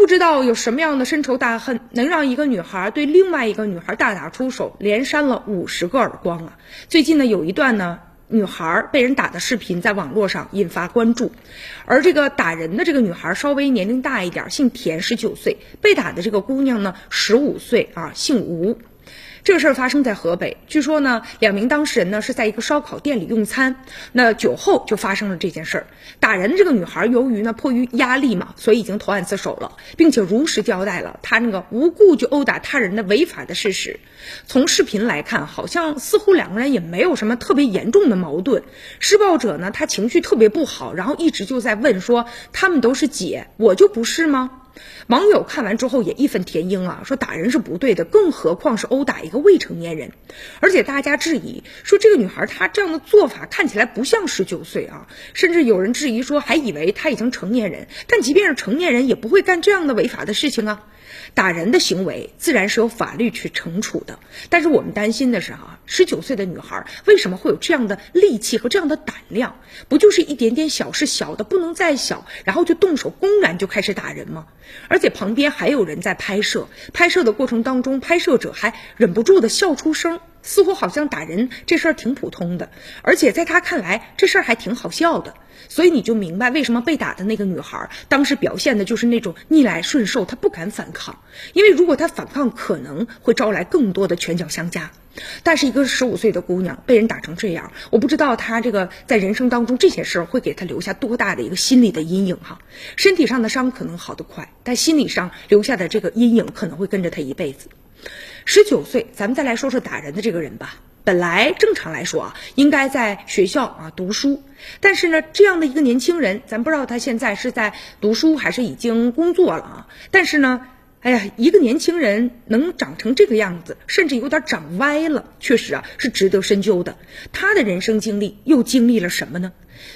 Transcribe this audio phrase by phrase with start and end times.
[0.00, 6.56] 不知道有什么样的深仇大恨，能让一个女孩对另外一个女孩大打出手，连扇了五十个耳光啊！
[6.88, 11.32] 最近呢，有一段呢，女孩被人打的视频在网络上引发关注，
[11.84, 18.78] 而这个打人的这个女孩稍微年龄大一点，姓田，十九岁；被打的这个姑娘呢，十五岁啊，姓吴。
[19.42, 23.76] 这个事儿发生在河北，据说呢，两名当事人呢是在一个烧烤店里用餐，
[24.12, 25.86] 那酒后就发生了这件事儿。
[26.20, 33.98] 打人的这个女孩由于呢迫于压力嘛，所以已经投案自首了，并且如实交代了她那个无故就殴打他人的违法的事实。
[34.46, 38.62] 从视频来看，好像似乎两个人也没有什么特别严重的矛盾。
[38.98, 44.50] 施暴者呢，他情绪特别不好，然后一直就在问说：“他们都是姐，我就不是吗？”
[45.06, 50.12] 网友看完之后也义愤填膺啊，说打人是不对的，更何况是殴打一个未成年人。
[50.60, 57.88] 而且大家质疑说，这个女孩她这样的做法看起来不像十九岁啊，甚至有人质疑说，还以为她已经成年人。
[58.06, 60.84] 但即便是成年人，也不会干这样的违法的事情啊。
[61.34, 69.56] 打人的行为自然是由法律去惩处的，但是我们担心的是啊，十九岁的女孩为什么会有这样的力气和这样的胆量？
[69.88, 74.46] 不就是一点点小事，小的不能再小，然后就动手公然就开始打人吗？
[74.88, 80.20] 而且旁边还有人在拍摄，拍摄的过程当中，拍摄者还忍不住的笑出声。
[80.42, 82.70] 似乎好像打人这事儿挺普通的，
[83.02, 85.34] 而且在他看来这事儿还挺好笑的，
[85.68, 91.18] 所以你就明白为什么被打的那个女孩当时表现的就是那种逆来顺受，她不敢反抗，
[91.52, 94.90] 因为如果她反抗，可能会招来更多的拳脚相加。
[95.42, 102.60] 但是一个十五岁的姑娘被人打成这样，我不知道她这个在人生当中这些事儿会给她留下多大的一个心理的阴影哈。
[102.96, 107.68] 身体上的伤可能好得快，但心理上留下的这个阴影可能会跟着她一辈子。
[108.44, 110.80] 十九岁，咱们再来说说打人的这个人吧。
[111.02, 114.42] 本来正常来说啊，应该在学校啊读书，
[114.80, 119.88] 但是呢，这样的一个年轻人，咱不知道他现在是在读书还是已经工作了啊。
[120.10, 120.66] 但是呢，
[121.00, 126.98] 哎呀，一个年轻人能长成这个样子，甚至有点长歪了，确实啊是值得深究的。
[127.32, 129.52] 他的人生经历又经历了什么呢？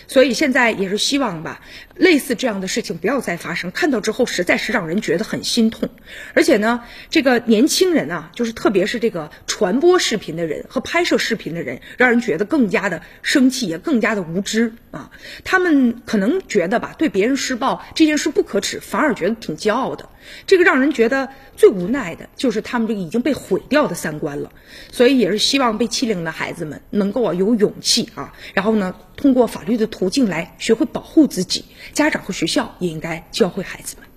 [0.07, 1.61] 所以现在也是希望吧，
[1.95, 3.71] 类似这样的事情不要再发生。
[3.71, 5.89] 看到之后实在是让人觉得很心痛，
[6.35, 15.11] 而且呢，这个年轻人啊，就是特别是这个传播视频的人和拍摄视频的人，让人觉得更加的生气，也更加的无知啊。
[15.45, 20.09] 他们可能觉得吧，对别人施暴这件事不可耻，反而觉得挺骄傲的。
[20.47, 24.53] 这个让人觉得最无奈的就是他们这个已经被毁掉的三观了。
[24.91, 31.65] 所以也是希望被欺凌的孩子们能够啊有勇气啊，然后呢，通过法律的途径来学会保护自己。
[31.93, 34.14] 家长和学校也应该教会孩子们。